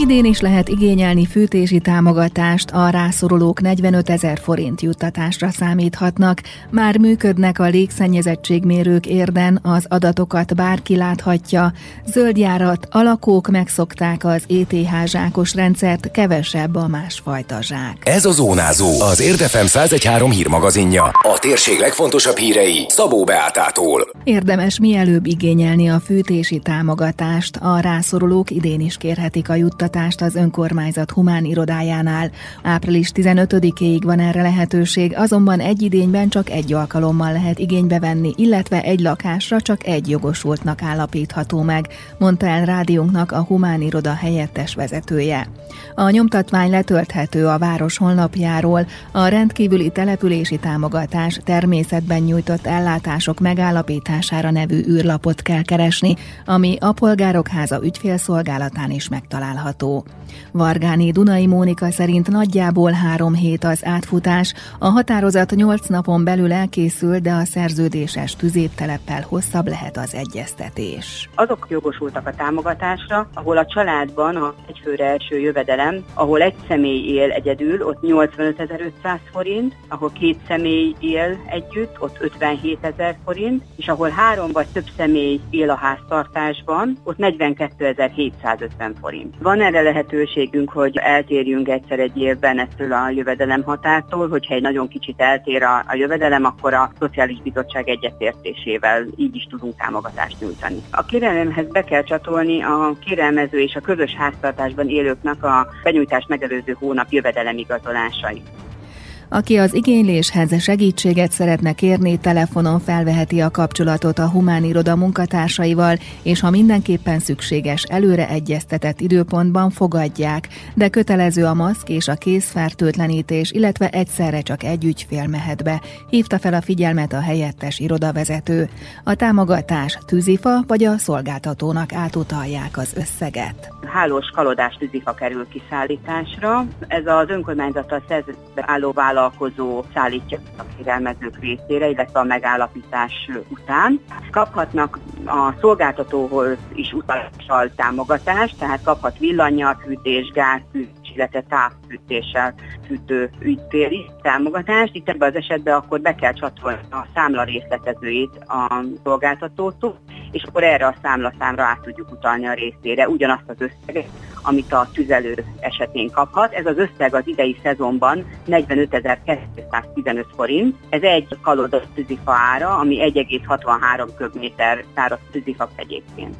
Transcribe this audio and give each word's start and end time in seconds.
Idén 0.00 0.24
is 0.24 0.40
lehet 0.40 0.68
igényelni 0.68 1.26
fűtési 1.26 1.78
támogatást, 1.78 2.70
a 2.70 2.88
rászorulók 2.88 3.60
45 3.60 4.10
ezer 4.10 4.38
forint 4.42 4.80
juttatásra 4.80 5.50
számíthatnak. 5.50 6.40
Már 6.70 6.98
működnek 6.98 7.58
a 7.58 7.64
légszennyezettségmérők 7.64 9.06
érden, 9.06 9.60
az 9.62 9.86
adatokat 9.88 10.54
bárki 10.54 10.96
láthatja. 10.96 11.72
Zöldjárat, 12.06 12.86
alakók 12.90 13.48
megszokták 13.48 14.24
az 14.24 14.44
ETH 14.48 15.04
zsákos 15.04 15.54
rendszert, 15.54 16.10
kevesebb 16.10 16.76
a 16.76 16.86
másfajta 16.86 17.62
zsák. 17.62 17.96
Ez 18.04 18.24
a 18.24 18.30
Zónázó, 18.30 19.00
az 19.00 19.20
Érdefem 19.20 19.66
113 19.66 20.30
hírmagazinja. 20.30 21.04
A 21.04 21.38
térség 21.40 21.78
legfontosabb 21.78 22.36
hírei 22.36 22.84
Szabó 22.88 23.24
Beátától. 23.24 24.08
Érdemes 24.24 24.78
mielőbb 24.78 25.26
igényelni 25.26 25.88
a 25.88 26.00
fűtési 26.00 26.58
támogatást, 26.58 27.56
a 27.56 27.80
rászorulók 27.80 28.50
idén 28.50 28.80
is 28.80 28.96
kérhetik 28.96 29.48
a 29.48 29.54
juttatást 29.54 29.86
oktatást 29.88 30.20
az 30.20 30.34
önkormányzat 30.34 31.10
humán 31.10 31.44
irodájánál. 31.44 32.30
Április 32.62 33.10
15-éig 33.14 34.00
van 34.04 34.18
erre 34.18 34.42
lehetőség, 34.42 35.16
azonban 35.16 35.60
egy 35.60 35.82
idényben 35.82 36.28
csak 36.28 36.50
egy 36.50 36.72
alkalommal 36.72 37.32
lehet 37.32 37.58
igénybe 37.58 37.98
venni, 37.98 38.32
illetve 38.36 38.82
egy 38.82 39.00
lakásra 39.00 39.60
csak 39.60 39.86
egy 39.86 40.08
jogosultnak 40.08 40.82
állapítható 40.82 41.62
meg, 41.62 41.86
mondta 42.18 42.46
el 42.46 42.64
rádiónknak 42.64 43.32
a 43.32 43.42
humán 43.42 43.80
iroda 43.80 44.12
helyettes 44.14 44.74
vezetője. 44.74 45.46
A 45.94 46.10
nyomtatvány 46.10 46.70
letölthető 46.70 47.46
a 47.46 47.58
város 47.58 47.96
honlapjáról, 47.98 48.86
a 49.12 49.26
rendkívüli 49.26 49.90
települési 49.90 50.58
támogatás 50.58 51.40
természetben 51.44 52.22
nyújtott 52.22 52.66
ellátások 52.66 53.40
megállapítására 53.40 54.50
nevű 54.50 54.82
űrlapot 54.88 55.42
kell 55.42 55.62
keresni, 55.62 56.16
ami 56.44 56.76
a 56.80 56.92
Polgárok 56.92 57.48
Háza 57.48 57.80
ügyfélszolgálatán 57.82 58.90
is 58.90 59.08
megtalálható 59.08 59.77
található. 59.78 60.04
Vargáni 60.52 61.10
Dunai 61.12 61.46
Mónika 61.46 61.90
szerint 61.90 62.28
nagyjából 62.28 62.90
három 62.90 63.34
hét 63.34 63.64
az 63.64 63.84
átfutás, 63.84 64.54
a 64.78 64.88
határozat 64.88 65.50
nyolc 65.50 65.86
napon 65.86 66.24
belül 66.24 66.52
elkészül, 66.52 67.18
de 67.18 67.32
a 67.32 67.44
szerződéses 67.44 68.36
tüzépteleppel 68.36 69.24
hosszabb 69.28 69.66
lehet 69.66 69.96
az 69.96 70.14
egyeztetés. 70.14 71.28
Azok 71.34 71.66
jogosultak 71.70 72.26
a 72.26 72.34
támogatásra, 72.34 73.28
ahol 73.34 73.56
a 73.58 73.66
családban 73.66 74.36
a 74.36 74.54
egyfőre 74.68 75.04
első 75.04 75.38
jövedelem, 75.38 76.04
ahol 76.14 76.40
egy 76.40 76.54
személy 76.68 77.14
él 77.14 77.30
egyedül, 77.30 77.82
ott 77.82 77.98
85.500 78.02 79.18
forint, 79.32 79.74
ahol 79.88 80.12
két 80.12 80.38
személy 80.46 80.94
él 80.98 81.36
együtt, 81.50 81.96
ott 82.00 82.16
57 82.20 82.78
ezer 82.80 83.16
forint, 83.24 83.62
és 83.76 83.88
ahol 83.88 84.08
három 84.08 84.52
vagy 84.52 84.66
több 84.72 84.86
személy 84.96 85.40
él 85.50 85.70
a 85.70 85.74
háztartásban, 85.74 86.98
ott 87.04 87.16
42.750 87.18 88.92
forint. 89.00 89.34
Van 89.38 89.60
erre 89.68 89.82
lehetőségünk, 89.82 90.70
hogy 90.70 90.96
eltérjünk 90.96 91.68
egyszer 91.68 91.98
egy 91.98 92.16
évben 92.16 92.58
ettől 92.58 92.92
a 92.92 93.10
jövedelem 93.10 93.62
határtól, 93.62 94.28
hogyha 94.28 94.54
egy 94.54 94.62
nagyon 94.62 94.88
kicsit 94.88 95.20
eltér 95.20 95.62
a, 95.62 95.84
a 95.86 95.94
jövedelem, 95.94 96.44
akkor 96.44 96.74
a 96.74 96.92
Szociális 96.98 97.42
Bizottság 97.42 97.88
egyetértésével 97.88 99.06
így 99.16 99.36
is 99.36 99.46
tudunk 99.50 99.76
támogatást 99.76 100.40
nyújtani. 100.40 100.82
A 100.90 101.04
kérelemhez 101.04 101.66
be 101.66 101.84
kell 101.84 102.02
csatolni 102.02 102.62
a 102.62 102.96
kérelmező 103.04 103.60
és 103.60 103.74
a 103.74 103.80
közös 103.80 104.14
háztartásban 104.14 104.88
élőknek 104.88 105.44
a 105.44 105.68
benyújtást 105.82 106.28
megelőző 106.28 106.76
hónap 106.78 107.06
jövedelemigazolásait. 107.10 108.67
Aki 109.30 109.56
az 109.56 109.74
igényléshez 109.74 110.62
segítséget 110.62 111.30
szeretne 111.30 111.72
kérni, 111.72 112.18
telefonon 112.18 112.80
felveheti 112.80 113.40
a 113.40 113.50
kapcsolatot 113.50 114.18
a 114.18 114.28
humán 114.28 114.64
iroda 114.64 114.96
munkatársaival, 114.96 115.96
és 116.22 116.40
ha 116.40 116.50
mindenképpen 116.50 117.18
szükséges, 117.18 117.82
előre 117.82 118.28
egyeztetett 118.28 119.00
időpontban 119.00 119.70
fogadják, 119.70 120.48
de 120.74 120.88
kötelező 120.88 121.44
a 121.44 121.54
maszk 121.54 121.88
és 121.88 122.08
a 122.08 122.14
kézfertőtlenítés, 122.14 123.50
illetve 123.50 123.88
egyszerre 123.88 124.40
csak 124.40 124.62
egy 124.62 124.84
ügyfél 124.84 125.26
mehet 125.26 125.64
be, 125.64 125.80
hívta 126.10 126.38
fel 126.38 126.54
a 126.54 126.62
figyelmet 126.62 127.12
a 127.12 127.20
helyettes 127.20 127.78
irodavezető. 127.78 128.68
A 129.04 129.14
támogatás 129.14 129.98
tűzifa 130.06 130.64
vagy 130.66 130.84
a 130.84 130.98
szolgáltatónak 130.98 131.92
átutalják 131.92 132.78
az 132.78 132.94
összeget. 132.96 133.72
Hálós 133.86 134.30
kalodás 134.34 134.74
tűzifa 134.74 135.14
kerül 135.14 135.46
kiszállításra. 135.48 136.64
Ez 136.86 137.06
az 137.06 137.28
önkormányzattal 137.28 138.02
szerződésben 138.08 138.64
álló 138.66 138.92
vállalat 138.92 139.16
vállalkozó 139.18 139.84
szállítja 139.94 140.38
a 140.58 140.62
kérelmezők 140.76 141.38
részére, 141.40 141.88
illetve 141.88 142.20
a 142.20 142.24
megállapítás 142.24 143.30
után. 143.48 144.00
Kaphatnak 144.30 144.98
a 145.26 145.54
szolgáltatóhoz 145.60 146.56
is 146.74 146.92
utalással 146.92 147.70
támogatást, 147.76 148.58
tehát 148.58 148.82
kaphat 148.82 149.18
villanyjal, 149.18 149.80
fűtés, 149.84 150.30
gázfűtés, 150.30 151.12
illetve 151.14 151.44
távfűtéssel 151.48 152.54
fűtő 152.86 153.30
ügyféli 153.40 154.10
támogatást. 154.22 154.94
Itt 154.94 155.08
ebben 155.08 155.28
az 155.28 155.36
esetben 155.36 155.74
akkor 155.74 156.00
be 156.00 156.14
kell 156.14 156.32
csatolni 156.32 156.78
a 156.90 157.06
számla 157.14 157.42
részletezőit 157.42 158.36
a 158.46 158.84
szolgáltatótól, 159.04 159.98
és 160.30 160.42
akkor 160.42 160.62
erre 160.62 160.86
a 160.86 160.94
számlaszámra 161.02 161.62
át 161.62 161.80
tudjuk 161.80 162.10
utalni 162.10 162.46
a 162.46 162.52
részére 162.52 163.08
ugyanazt 163.08 163.48
az 163.48 163.56
összeget, 163.58 164.08
amit 164.48 164.72
a 164.72 164.88
tüzelő 164.92 165.44
esetén 165.60 166.10
kaphat. 166.10 166.52
Ez 166.52 166.66
az 166.66 166.78
összeg 166.78 167.14
az 167.14 167.22
idei 167.24 167.56
szezonban 167.62 168.24
45.215 168.48 170.24
forint. 170.36 170.76
Ez 170.88 171.02
egy 171.02 171.26
kaloda 171.42 171.82
tűzifa 171.94 172.32
ára, 172.32 172.76
ami 172.76 172.96
1,63 173.14 174.08
köbméter 174.16 174.84
száraz 174.94 175.18
tűzifa 175.30 175.68
egyébként. 175.76 176.36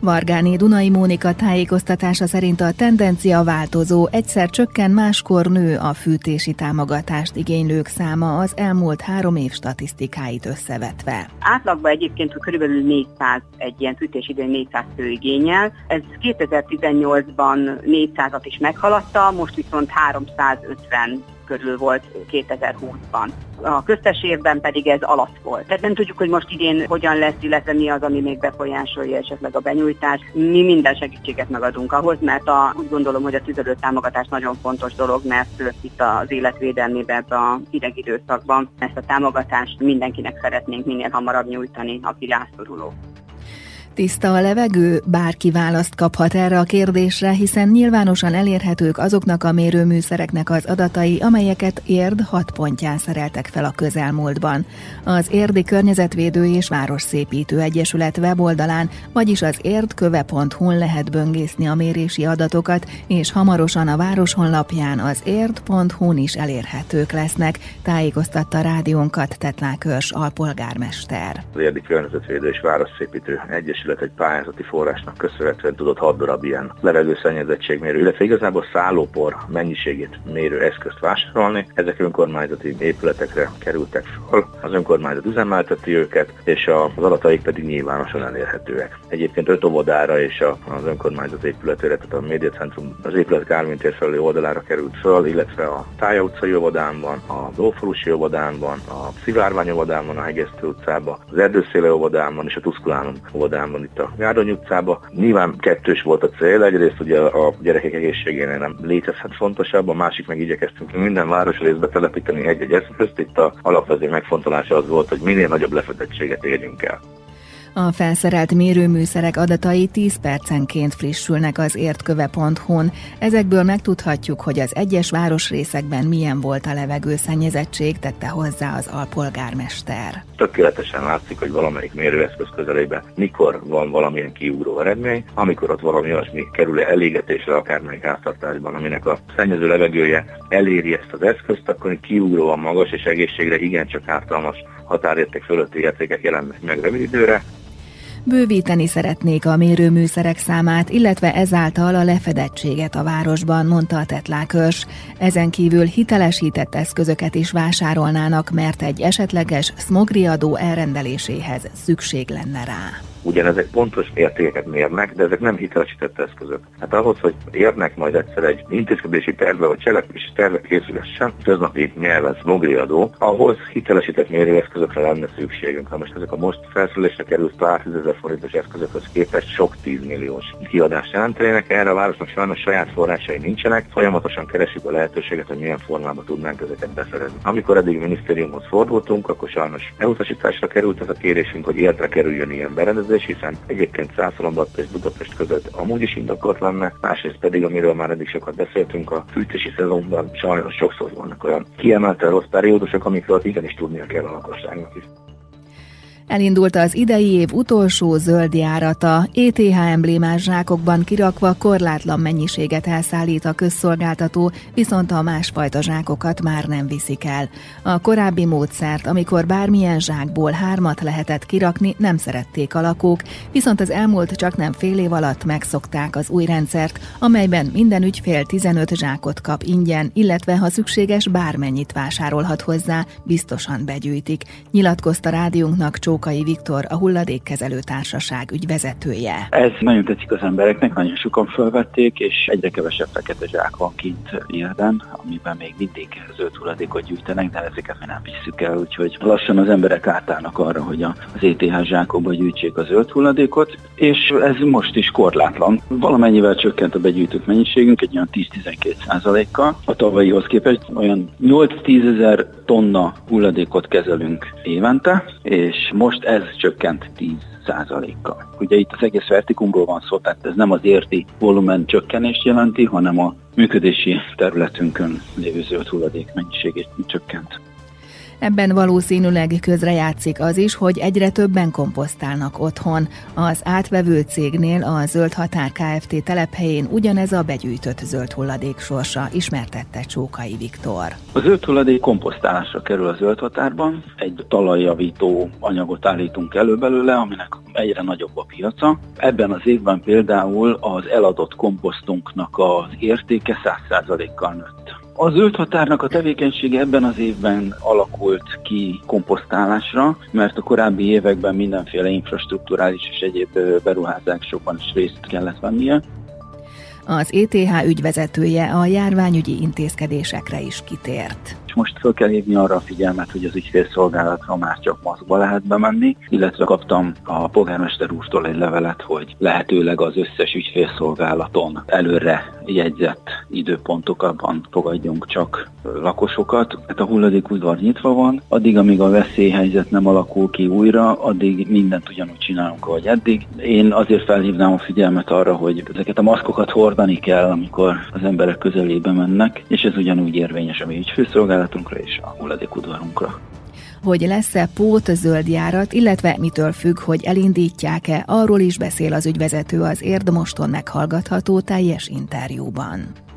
Vargáné 0.00 0.56
Dunai 0.56 0.90
Mónika 0.90 1.34
tájékoztatása 1.34 2.26
szerint 2.26 2.60
a 2.60 2.72
tendencia 2.72 3.42
változó, 3.42 4.08
egyszer 4.10 4.50
csökken, 4.50 4.90
máskor 4.90 5.46
nő 5.46 5.76
a 5.76 5.92
fűtési 5.92 6.52
támogatást 6.52 7.36
igénylők 7.36 7.86
száma 7.86 8.38
az 8.38 8.52
elmúlt 8.56 9.00
három 9.00 9.36
év 9.36 9.52
statisztikáit 9.52 10.46
összevetve. 10.46 11.30
Átlagban 11.40 11.90
egyébként 11.90 12.38
körülbelül 12.38 12.82
400, 12.82 13.42
egy 13.56 13.74
ilyen 13.78 13.96
fűtési 13.96 14.32
idő 14.32 14.44
400 14.44 14.84
fő 14.96 15.08
igényel. 15.08 15.72
Ez 15.88 16.00
2018-ban 16.22 17.58
400-at 17.86 18.42
is 18.42 18.58
meghaladta, 18.58 19.30
most 19.30 19.54
viszont 19.54 19.90
350 19.90 21.22
körül 21.48 21.76
volt 21.76 22.02
2020-ban. 22.30 23.28
A 23.62 23.82
köztes 23.82 24.22
évben 24.22 24.60
pedig 24.60 24.86
ez 24.86 25.02
alatt 25.02 25.38
volt. 25.42 25.66
Tehát 25.66 25.82
nem 25.82 25.94
tudjuk, 25.94 26.18
hogy 26.18 26.28
most 26.28 26.50
idén 26.50 26.86
hogyan 26.86 27.16
lesz, 27.18 27.34
illetve 27.40 27.72
mi 27.72 27.88
az, 27.88 28.02
ami 28.02 28.20
még 28.20 28.38
befolyásolja 28.38 29.16
esetleg 29.16 29.56
a 29.56 29.60
benyújtást. 29.60 30.34
Mi 30.34 30.62
minden 30.62 30.94
segítséget 30.94 31.48
megadunk 31.48 31.92
ahhoz, 31.92 32.16
mert 32.20 32.48
a, 32.48 32.74
úgy 32.78 32.88
gondolom, 32.88 33.22
hogy 33.22 33.34
a 33.34 33.42
tüzelő 33.42 33.76
támogatás 33.80 34.26
nagyon 34.30 34.54
fontos 34.62 34.94
dolog, 34.94 35.26
mert 35.26 35.62
itt 35.80 36.00
az 36.00 36.30
életvédelmében 36.30 37.16
ebben 37.16 37.38
a 37.38 37.60
hideg 37.70 37.98
időszakban 37.98 38.70
ezt 38.78 38.96
a 38.96 39.06
támogatást 39.06 39.80
mindenkinek 39.80 40.38
szeretnénk 40.42 40.86
minél 40.86 41.08
hamarabb 41.10 41.48
nyújtani, 41.48 42.00
aki 42.02 42.26
rászoruló. 42.26 42.92
Tiszta 43.98 44.34
a 44.34 44.40
levegő? 44.40 45.02
Bárki 45.04 45.50
választ 45.50 45.94
kaphat 45.94 46.34
erre 46.34 46.58
a 46.58 46.62
kérdésre, 46.62 47.30
hiszen 47.30 47.68
nyilvánosan 47.68 48.34
elérhetők 48.34 48.98
azoknak 48.98 49.44
a 49.44 49.52
mérőműszereknek 49.52 50.50
az 50.50 50.64
adatai, 50.64 51.18
amelyeket 51.20 51.82
Érd 51.86 52.20
hat 52.20 52.50
pontján 52.50 52.98
szereltek 52.98 53.46
fel 53.46 53.64
a 53.64 53.72
közelmúltban. 53.76 54.66
Az 55.04 55.28
Érdi 55.30 55.64
Környezetvédő 55.64 56.44
és 56.44 56.68
Városszépítő 56.68 57.60
Egyesület 57.60 58.18
weboldalán, 58.18 58.90
vagyis 59.12 59.42
az 59.42 59.58
érdköve.hu-n 59.62 60.78
lehet 60.78 61.10
böngészni 61.10 61.68
a 61.68 61.74
mérési 61.74 62.24
adatokat, 62.24 62.86
és 63.06 63.32
hamarosan 63.32 63.88
a 63.88 63.96
város 63.96 64.34
honlapján 64.34 64.98
az 64.98 65.22
érd.hu-n 65.24 66.16
is 66.16 66.34
elérhetők 66.34 67.12
lesznek, 67.12 67.58
tájékoztatta 67.82 68.60
rádiónkat 68.60 69.38
Tetlák 69.38 69.78
Körs 69.78 70.10
alpolgármester. 70.10 71.44
Az 71.54 71.60
Érdi 71.60 71.80
Környezetvédő 71.80 72.48
és 72.48 72.60
Városszépítő 72.60 73.40
Egyesület 73.48 73.86
Egyesület 73.88 74.10
egy 74.10 74.16
pályázati 74.26 74.62
forrásnak 74.62 75.16
köszönhetően 75.16 75.74
tudott 75.74 75.98
6 75.98 76.16
darab 76.16 76.44
ilyen 76.44 76.72
levegőszennyezettségmérő, 76.80 77.98
illetve 77.98 78.24
igazából 78.24 78.64
szállópor 78.72 79.36
mennyiségét 79.48 80.18
mérő 80.32 80.60
eszközt 80.60 80.98
vásárolni. 80.98 81.66
Ezek 81.74 82.00
önkormányzati 82.00 82.76
épületekre 82.78 83.50
kerültek 83.58 84.04
fel, 84.30 84.48
az 84.62 84.72
önkormányzat 84.72 85.24
üzemelteti 85.24 85.96
őket, 85.96 86.32
és 86.44 86.66
az 86.96 87.04
adataik 87.04 87.42
pedig 87.42 87.64
nyilvánosan 87.64 88.22
elérhetőek. 88.22 88.98
Egyébként 89.08 89.48
öt 89.48 89.64
óvodára 89.64 90.20
és 90.20 90.44
az 90.76 90.84
önkormányzat 90.84 91.44
épületére, 91.44 91.96
tehát 91.96 92.12
a 92.12 92.20
médiacentrum 92.20 92.96
az 93.02 93.14
épület 93.14 93.44
Kármint 93.44 93.80
tér 93.80 94.18
oldalára 94.18 94.60
került 94.60 94.96
föl, 94.96 95.26
illetve 95.26 95.66
a 95.66 95.86
Tája 95.98 96.22
utcai 96.22 96.52
a 96.52 97.50
Dófalusi 97.56 98.10
óvodánban, 98.10 98.78
a 98.88 99.08
Szivárvány 99.24 99.70
óvodánban, 99.70 100.16
a 100.16 100.22
Hegesztő 100.22 100.66
utcában, 100.66 101.18
az 101.30 101.38
Erdőszéle 101.38 101.92
óvodánban 101.92 102.46
és 102.46 102.56
a 102.56 102.60
Tuszkulánum 102.60 103.14
óvodánban 103.32 103.77
hárman 103.78 103.84
itt 103.84 103.98
a 103.98 104.12
Járony 104.18 104.50
utcába. 104.50 105.00
Nyilván 105.14 105.56
kettős 105.58 106.02
volt 106.02 106.22
a 106.22 106.28
cél, 106.28 106.62
egyrészt 106.62 107.00
ugye 107.00 107.20
a 107.20 107.54
gyerekek 107.60 107.92
egészségénél 107.92 108.58
nem 108.58 108.76
létezhet 108.82 109.34
fontosabb, 109.34 109.88
a 109.88 109.94
másik 109.94 110.26
meg 110.26 110.40
igyekeztünk 110.40 110.92
minden 110.92 111.28
városrészbe 111.28 111.88
telepíteni 111.88 112.46
egy-egy 112.46 112.72
eszközt. 112.72 113.18
Itt 113.18 113.38
a 113.38 113.54
alapvető 113.62 114.10
megfontolása 114.10 114.76
az 114.76 114.88
volt, 114.88 115.08
hogy 115.08 115.20
minél 115.20 115.48
nagyobb 115.48 115.72
lefedettséget 115.72 116.44
érjünk 116.44 116.82
el. 116.82 117.00
A 117.86 117.92
felszerelt 117.92 118.54
mérőműszerek 118.54 119.36
adatai 119.36 119.86
10 119.86 120.20
percenként 120.20 120.94
frissülnek 120.94 121.58
az 121.58 121.76
értköve.hu-n. 121.76 122.92
Ezekből 123.18 123.62
megtudhatjuk, 123.62 124.40
hogy 124.40 124.58
az 124.60 124.76
egyes 124.76 125.10
városrészekben 125.10 126.04
milyen 126.04 126.40
volt 126.40 126.66
a 126.66 126.74
levegőszennyezettség, 126.74 127.98
tette 127.98 128.28
hozzá 128.28 128.76
az 128.76 128.88
alpolgármester. 128.92 130.24
Tökéletesen 130.36 131.02
látszik, 131.02 131.38
hogy 131.38 131.50
valamelyik 131.50 131.94
mérőeszköz 131.94 132.46
közelében 132.56 133.02
mikor 133.14 133.60
van 133.64 133.90
valamilyen 133.90 134.32
kiugró 134.32 134.80
eredmény, 134.80 135.24
amikor 135.34 135.70
ott 135.70 135.80
valami 135.80 136.12
olyasmi 136.12 136.44
kerül 136.52 136.80
elégetésre 136.80 137.54
akármelyik 137.54 138.04
háztartásban, 138.04 138.74
aminek 138.74 139.06
a 139.06 139.18
szennyező 139.36 139.66
levegője 139.66 140.24
eléri 140.48 140.94
ezt 140.94 141.12
az 141.12 141.22
eszközt, 141.22 141.68
akkor 141.68 142.00
kiugróan 142.00 142.58
magas 142.58 142.90
és 142.90 143.02
egészségre 143.02 143.58
igencsak 143.58 144.08
ártalmas 144.08 144.56
határérték 144.84 145.42
fölötti 145.42 145.78
értékek 145.80 146.22
jelennek 146.22 146.62
meg 146.62 146.80
rövid 146.80 147.00
időre, 147.00 147.42
Bővíteni 148.24 148.86
szeretnék 148.86 149.46
a 149.46 149.56
mérőműszerek 149.56 150.38
számát, 150.38 150.90
illetve 150.90 151.34
ezáltal 151.34 151.94
a 151.94 152.04
lefedettséget 152.04 152.94
a 152.94 153.02
városban, 153.02 153.66
mondta 153.66 153.98
a 153.98 154.04
tetlákörs. 154.04 154.86
Ezen 155.18 155.50
kívül 155.50 155.84
hitelesített 155.84 156.74
eszközöket 156.74 157.34
is 157.34 157.50
vásárolnának, 157.50 158.50
mert 158.50 158.82
egy 158.82 159.00
esetleges 159.00 159.72
smogriadó 159.76 160.56
elrendeléséhez 160.56 161.68
szükség 161.84 162.30
lenne 162.30 162.64
rá. 162.64 163.00
Ugyanezek 163.28 163.66
pontos 163.70 164.06
értékeket 164.14 164.66
mérnek, 164.66 165.12
de 165.14 165.22
ezek 165.22 165.40
nem 165.40 165.56
hitelesített 165.56 166.18
eszközök. 166.18 166.60
Hát 166.80 166.94
ahhoz, 166.94 167.18
hogy 167.20 167.34
érnek 167.50 167.96
majd 167.96 168.14
egyszer 168.14 168.44
egy 168.44 168.64
intézkedési 168.68 169.34
terve 169.34 169.66
vagy 169.66 169.78
cselekvési 169.78 170.28
terve 170.34 170.60
készülessen, 170.60 171.32
köznapi 171.42 171.92
nyelven 171.98 172.36
smogriadó, 172.40 173.10
ahhoz 173.18 173.56
hitelesített 173.72 174.28
mérőeszközökre 174.28 175.00
lenne 175.00 175.26
szükségünk. 175.38 175.88
Ha 175.88 175.98
most 175.98 176.12
ezek 176.16 176.32
a 176.32 176.36
most 176.36 176.58
felszülésre 176.72 177.24
került 177.24 177.56
pár 177.56 177.82
tízezer 177.82 178.16
forintos 178.20 178.52
eszközökhöz 178.52 179.04
képest 179.12 179.54
sok 179.54 179.76
tízmilliós 179.82 180.44
kiadást 180.68 181.12
jelentenének, 181.12 181.70
erre 181.70 181.90
a 181.90 181.94
városnak 181.94 182.28
sajnos 182.28 182.58
saját 182.58 182.92
forrásai 182.92 183.38
nincsenek, 183.38 183.86
folyamatosan 183.90 184.46
keresjük 184.46 184.84
a 184.84 184.90
lehetőséget, 184.90 185.46
hogy 185.46 185.58
milyen 185.58 185.78
formában 185.78 186.24
tudnánk 186.24 186.60
ezeket 186.60 186.90
beszerezni. 186.90 187.38
Amikor 187.42 187.76
eddig 187.76 188.00
minisztériumhoz 188.00 188.64
fordultunk, 188.68 189.28
akkor 189.28 189.48
sajnos 189.48 189.82
elutasításra 189.98 190.66
került 190.66 191.00
ez 191.00 191.08
a 191.08 191.12
kérésünk, 191.12 191.64
hogy 191.64 191.76
értre 191.76 192.08
kerüljön 192.08 192.50
ilyen 192.50 192.74
berendezés, 192.74 193.17
kérdés, 193.18 193.36
hiszen 193.36 193.58
egyébként 193.66 194.12
Szászolombat 194.16 194.68
és 194.76 194.86
Budapest 194.86 195.34
között 195.34 195.66
amúgy 195.66 196.02
is 196.02 196.16
indokolt 196.16 196.60
lenne, 196.60 196.92
másrészt 197.00 197.38
pedig, 197.38 197.64
amiről 197.64 197.94
már 197.94 198.10
eddig 198.10 198.28
sokat 198.28 198.54
beszéltünk, 198.54 199.10
a 199.10 199.24
fűtési 199.32 199.72
szezonban 199.76 200.30
sajnos 200.34 200.74
sokszor 200.74 201.12
vannak 201.14 201.44
olyan 201.44 201.66
kiemelte 201.76 202.28
rossz 202.28 202.48
periódusok, 202.50 203.04
amikről 203.04 203.40
igenis 203.42 203.74
tudnia 203.74 204.06
kell 204.06 204.24
a 204.24 204.32
lakosságnak 204.32 204.96
is. 204.96 205.27
Elindult 206.28 206.76
az 206.76 206.94
idei 206.94 207.32
év 207.32 207.52
utolsó 207.52 208.16
zöld 208.16 208.54
járata, 208.54 209.28
ETH 209.34 209.88
emblémás 209.90 210.42
zsákokban 210.42 211.04
kirakva 211.04 211.54
korlátlan 211.58 212.20
mennyiséget 212.20 212.86
elszállít 212.86 213.44
a 213.44 213.52
közszolgáltató, 213.52 214.52
viszont 214.74 215.10
a 215.10 215.22
másfajta 215.22 215.82
zsákokat 215.82 216.42
már 216.42 216.64
nem 216.64 216.86
viszik 216.86 217.24
el. 217.24 217.48
A 217.82 217.98
korábbi 217.98 218.44
módszert, 218.44 219.06
amikor 219.06 219.46
bármilyen 219.46 220.00
zsákból 220.00 220.50
hármat 220.50 221.00
lehetett 221.00 221.46
kirakni, 221.46 221.94
nem 221.98 222.16
szerették 222.16 222.74
a 222.74 222.80
lakók, 222.80 223.20
viszont 223.52 223.80
az 223.80 223.90
elmúlt 223.90 224.32
csak 224.32 224.56
nem 224.56 224.72
fél 224.72 224.98
év 224.98 225.12
alatt 225.12 225.44
megszokták 225.44 226.16
az 226.16 226.30
új 226.30 226.44
rendszert, 226.44 227.00
amelyben 227.18 227.70
minden 227.72 228.02
ügyfél 228.02 228.44
15 228.44 228.96
zsákot 228.96 229.40
kap 229.40 229.62
ingyen, 229.62 230.10
illetve 230.14 230.56
ha 230.56 230.70
szükséges 230.70 231.28
bármennyit 231.28 231.92
vásárolhat 231.92 232.60
hozzá, 232.60 233.06
biztosan 233.22 233.84
begyűjtik. 233.84 234.42
Nyilatkozta 234.70 235.30
rádiónknak 235.30 235.98
Csó 235.98 236.16
Rókai 236.18 236.42
Viktor, 236.42 236.84
a 236.88 236.96
hulladékkezelő 236.96 237.78
társaság 237.80 238.50
ügyvezetője. 238.52 239.46
Ez 239.50 239.70
nagyon 239.80 240.04
tetszik 240.04 240.32
az 240.32 240.42
embereknek, 240.42 240.94
nagyon 240.94 241.16
sokan 241.16 241.46
felvették, 241.46 242.18
és 242.18 242.46
egyre 242.46 242.68
kevesebb 242.68 243.08
fekete 243.12 243.46
zsák 243.46 243.76
van 243.76 243.92
kint 243.96 244.28
érden, 244.46 245.02
amiben 245.24 245.56
még 245.58 245.74
mindig 245.78 246.08
zöld 246.36 246.54
hulladékot 246.56 247.02
gyűjtenek, 247.02 247.50
de 247.50 247.58
ezeket 247.58 247.96
mi 248.00 248.06
nem 248.06 248.22
visszük 248.22 248.60
el, 248.60 248.78
úgyhogy 248.78 249.16
lassan 249.20 249.58
az 249.58 249.68
emberek 249.68 250.06
átállnak 250.06 250.58
arra, 250.58 250.82
hogy 250.82 251.02
az 251.02 251.12
ETH 251.40 251.82
zsákokba 251.82 252.34
gyűjtsék 252.34 252.76
a 252.76 252.84
zöld 252.84 253.10
hulladékot, 253.10 253.78
és 253.94 254.34
ez 254.42 254.56
most 254.64 254.96
is 254.96 255.10
korlátlan. 255.10 255.80
Valamennyivel 255.88 256.54
csökkent 256.54 256.94
a 256.94 256.98
begyűjtött 256.98 257.46
mennyiségünk, 257.46 258.00
egy 258.02 258.14
olyan 258.14 258.28
10-12 258.32 258.94
százalékkal. 259.06 259.76
A 259.84 259.94
tavalyihoz 259.94 260.46
képest 260.46 260.82
olyan 260.94 261.30
8-10 261.42 262.14
ezer 262.14 262.46
tonna 262.64 263.12
hulladékot 263.28 263.88
kezelünk 263.88 264.46
évente, 264.62 265.24
és 265.42 265.90
most 265.94 266.07
ez 266.16 266.42
csökkent 266.56 267.10
10 267.16 267.30
százalékkal. 267.66 268.54
Ugye 268.60 268.76
itt 268.76 268.92
az 268.92 269.02
egész 269.02 269.28
vertikumról 269.28 269.84
van 269.84 270.00
szó, 270.08 270.18
tehát 270.18 270.46
ez 270.46 270.54
nem 270.54 270.70
az 270.70 270.80
érti 270.82 271.26
volumen 271.38 271.86
csökkenést 271.86 272.44
jelenti, 272.44 272.84
hanem 272.84 273.18
a 273.18 273.34
működési 273.54 274.16
területünkön 274.36 275.22
lévő 275.36 275.62
zöld 275.62 275.88
hulladék 275.88 276.34
mennyiségét 276.34 276.88
csökkent. 277.06 277.60
Ebben 278.38 278.74
valószínűleg 278.74 279.54
közrejátszik 279.60 280.40
az 280.40 280.56
is, 280.56 280.74
hogy 280.74 280.98
egyre 280.98 281.30
többen 281.30 281.70
komposztálnak 281.70 282.60
otthon. 282.60 283.08
Az 283.34 283.60
átvevő 283.64 284.20
cégnél 284.20 284.82
a 284.82 285.06
Zöld 285.06 285.32
Határ 285.32 285.72
Kft. 285.72 286.24
telephelyén 286.24 286.88
ugyanez 286.90 287.32
a 287.32 287.42
begyűjtött 287.42 287.98
zöld 287.98 288.32
hulladék 288.32 288.78
sorsa, 288.78 289.28
ismertette 289.32 290.00
Csókai 290.00 290.56
Viktor. 290.58 291.06
A 291.32 291.38
zöld 291.38 291.64
hulladék 291.64 292.00
komposztálásra 292.00 292.82
kerül 292.82 293.06
a 293.06 293.14
zöld 293.14 293.38
határban, 293.38 294.04
egy 294.16 294.44
talajjavító 294.48 295.50
anyagot 295.60 296.06
állítunk 296.06 296.54
elő 296.54 296.76
belőle, 296.76 297.14
aminek 297.14 297.56
egyre 297.72 298.02
nagyobb 298.02 298.36
a 298.36 298.44
piaca. 298.44 298.98
Ebben 299.16 299.50
az 299.50 299.60
évben 299.64 300.00
például 300.00 300.78
az 300.80 301.06
eladott 301.06 301.54
komposztunknak 301.54 302.58
az 302.58 302.96
értéke 302.98 303.56
100%-kal 303.64 304.52
nőtt. 304.52 304.87
A 305.20 305.30
zöld 305.30 305.56
határnak 305.56 306.02
a 306.02 306.08
tevékenysége 306.08 306.80
ebben 306.80 307.04
az 307.04 307.18
évben 307.18 307.74
alakult 307.80 308.60
ki 308.62 309.00
komposztálásra, 309.06 310.18
mert 310.30 310.58
a 310.58 310.62
korábbi 310.62 311.04
években 311.04 311.54
mindenféle 311.54 312.08
infrastruktúrális 312.08 313.00
és 313.10 313.20
egyéb 313.20 313.58
beruházásokban 313.84 314.76
is 314.78 314.92
részt 314.94 315.20
kellett 315.28 315.58
vennie. 315.60 316.02
Az 317.06 317.32
ETH 317.32 317.86
ügyvezetője 317.86 318.70
a 318.70 318.86
járványügyi 318.86 319.60
intézkedésekre 319.60 320.60
is 320.60 320.82
kitért 320.84 321.56
most 321.78 321.98
fel 321.98 322.12
kell 322.12 322.28
hívni 322.28 322.54
arra 322.54 322.74
a 322.74 322.80
figyelmet, 322.80 323.30
hogy 323.30 323.44
az 323.44 323.56
ügyfélszolgálatra 323.56 324.56
már 324.56 324.78
csak 324.78 325.02
maszkba 325.02 325.36
lehet 325.36 325.66
bemenni, 325.66 326.16
illetve 326.28 326.64
kaptam 326.64 327.12
a 327.24 327.48
polgármester 327.48 328.12
úrtól 328.12 328.46
egy 328.46 328.56
levelet, 328.56 329.02
hogy 329.02 329.36
lehetőleg 329.38 330.00
az 330.00 330.16
összes 330.16 330.54
ügyfélszolgálaton 330.54 331.82
előre 331.86 332.58
jegyzett 332.66 333.28
időpontokban 333.48 334.66
fogadjunk 334.70 335.26
csak 335.26 335.70
lakosokat. 335.82 336.78
Hát 336.86 337.00
a 337.00 337.04
hulladékudvar 337.04 337.78
nyitva 337.78 338.14
van, 338.14 338.42
addig, 338.48 338.78
amíg 338.78 339.00
a 339.00 339.10
veszélyhelyzet 339.10 339.90
nem 339.90 340.06
alakul 340.06 340.50
ki 340.50 340.66
újra, 340.66 341.12
addig 341.12 341.70
mindent 341.70 342.08
ugyanúgy 342.08 342.38
csinálunk, 342.38 342.86
ahogy 342.86 343.06
eddig. 343.06 343.46
Én 343.56 343.92
azért 343.92 344.24
felhívnám 344.24 344.72
a 344.72 344.78
figyelmet 344.78 345.30
arra, 345.30 345.54
hogy 345.54 345.82
ezeket 345.92 346.18
a 346.18 346.22
maszkokat 346.22 346.70
hordani 346.70 347.16
kell, 347.16 347.50
amikor 347.50 347.96
az 348.12 348.22
emberek 348.22 348.58
közelébe 348.58 349.12
mennek, 349.12 349.62
és 349.68 349.82
ez 349.82 349.96
ugyanúgy 349.96 350.34
érvényes 350.34 350.80
a 350.80 350.86
mi 350.86 350.94
ügyfőszolgálatunkra 351.74 351.98
és 351.98 352.18
a 352.22 352.28
hulladékudvarunkra 352.38 353.40
hogy 354.02 354.20
lesz-e 354.20 354.68
pót 354.74 355.10
zöld 355.14 355.48
járat, 355.48 355.92
illetve 355.92 356.36
mitől 356.38 356.72
függ, 356.72 356.98
hogy 356.98 357.24
elindítják-e, 357.24 358.24
arról 358.26 358.60
is 358.60 358.78
beszél 358.78 359.12
az 359.12 359.26
ügyvezető 359.26 359.82
az 359.82 360.02
Érdmoston 360.02 360.70
meghallgatható 360.70 361.60
teljes 361.60 362.08
interjúban. 362.08 363.27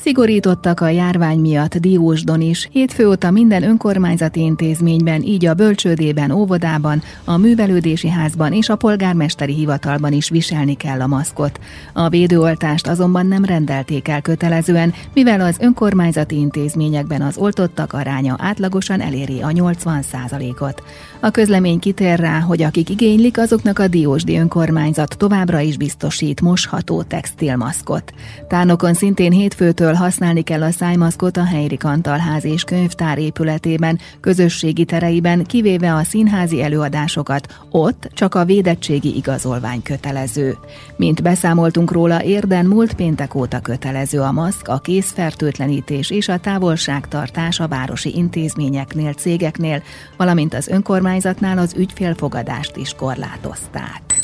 Szigorítottak 0.00 0.80
a 0.80 0.88
járvány 0.88 1.38
miatt 1.38 1.76
Diósdon 1.76 2.40
is. 2.40 2.68
Hétfő 2.72 3.08
óta 3.08 3.30
minden 3.30 3.62
önkormányzati 3.62 4.40
intézményben, 4.40 5.22
így 5.22 5.46
a 5.46 5.54
bölcsődében, 5.54 6.30
óvodában, 6.30 7.02
a 7.24 7.36
művelődési 7.36 8.08
házban 8.08 8.52
és 8.52 8.68
a 8.68 8.76
polgármesteri 8.76 9.54
hivatalban 9.54 10.12
is 10.12 10.28
viselni 10.28 10.74
kell 10.74 11.00
a 11.00 11.06
maszkot. 11.06 11.60
A 11.92 12.08
védőoltást 12.08 12.86
azonban 12.86 13.26
nem 13.26 13.44
rendelték 13.44 14.08
el 14.08 14.22
kötelezően, 14.22 14.94
mivel 15.14 15.40
az 15.40 15.56
önkormányzati 15.60 16.36
intézményekben 16.36 17.22
az 17.22 17.36
oltottak 17.36 17.92
aránya 17.92 18.36
átlagosan 18.38 19.00
eléri 19.00 19.40
a 19.42 19.48
80% 19.48 20.60
ot 20.60 20.82
A 21.20 21.30
közlemény 21.30 21.78
kitér 21.78 22.18
rá, 22.18 22.40
hogy 22.40 22.62
akik 22.62 22.90
igénylik, 22.90 23.38
azoknak 23.38 23.78
a 23.78 23.88
Diósdi 23.88 24.38
önkormányzat 24.38 25.16
továbbra 25.16 25.60
is 25.60 25.76
biztosít 25.76 26.40
mosható 26.40 27.02
textilmaszkot. 27.02 28.12
Tánokon 28.48 28.94
szintén 28.94 29.32
hétfőtől 29.32 29.87
hétfőtől 29.88 30.06
használni 30.06 30.42
kell 30.42 30.62
a 30.62 30.70
szájmaszkot 30.70 31.36
a 31.36 31.44
Helyri 31.44 31.76
Kantalház 31.76 32.44
és 32.44 32.64
könyvtár 32.64 33.18
épületében, 33.18 33.98
közösségi 34.20 34.84
tereiben, 34.84 35.44
kivéve 35.44 35.94
a 35.94 36.02
színházi 36.02 36.62
előadásokat, 36.62 37.58
ott 37.70 38.08
csak 38.12 38.34
a 38.34 38.44
védettségi 38.44 39.16
igazolvány 39.16 39.82
kötelező. 39.82 40.56
Mint 40.96 41.22
beszámoltunk 41.22 41.92
róla, 41.92 42.22
érden 42.22 42.66
múlt 42.66 42.94
péntek 42.94 43.34
óta 43.34 43.60
kötelező 43.60 44.20
a 44.20 44.32
maszk, 44.32 44.68
a 44.68 44.78
készfertőtlenítés 44.78 46.10
és 46.10 46.28
a 46.28 46.38
távolságtartás 46.38 47.60
a 47.60 47.68
városi 47.68 48.16
intézményeknél, 48.16 49.12
cégeknél, 49.12 49.82
valamint 50.16 50.54
az 50.54 50.68
önkormányzatnál 50.68 51.58
az 51.58 51.74
ügyfélfogadást 51.76 52.76
is 52.76 52.94
korlátozták. 52.94 54.17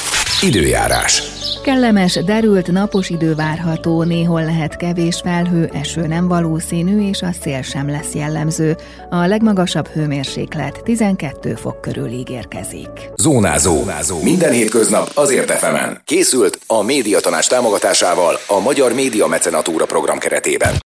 Időjárás. 0.44 1.22
Kellemes, 1.62 2.24
derült 2.24 2.72
napos 2.72 3.10
idő 3.10 3.34
várható, 3.34 4.02
néhol 4.02 4.44
lehet 4.44 4.76
kevés 4.76 5.20
felhő, 5.24 5.70
eső 5.72 6.06
nem 6.06 6.28
valószínű, 6.28 7.08
és 7.08 7.22
a 7.22 7.32
szél 7.42 7.62
sem 7.62 7.90
lesz 7.90 8.14
jellemző. 8.14 8.76
A 9.10 9.26
legmagasabb 9.26 9.88
hőmérséklet 9.88 10.82
12 10.82 11.54
fok 11.54 11.80
körül 11.80 12.08
ígérkezik. 12.08 13.10
Zónázó. 13.16 13.76
Zónázó. 13.76 14.22
Minden 14.22 14.52
hétköznap 14.52 15.10
azért 15.14 15.50
efemen. 15.50 16.00
Készült 16.04 16.58
a 16.66 16.82
médiatanás 16.82 17.46
támogatásával 17.46 18.38
a 18.46 18.60
Magyar 18.60 18.92
Média 18.92 19.26
Mecenatúra 19.26 19.84
program 19.84 20.18
keretében. 20.18 20.74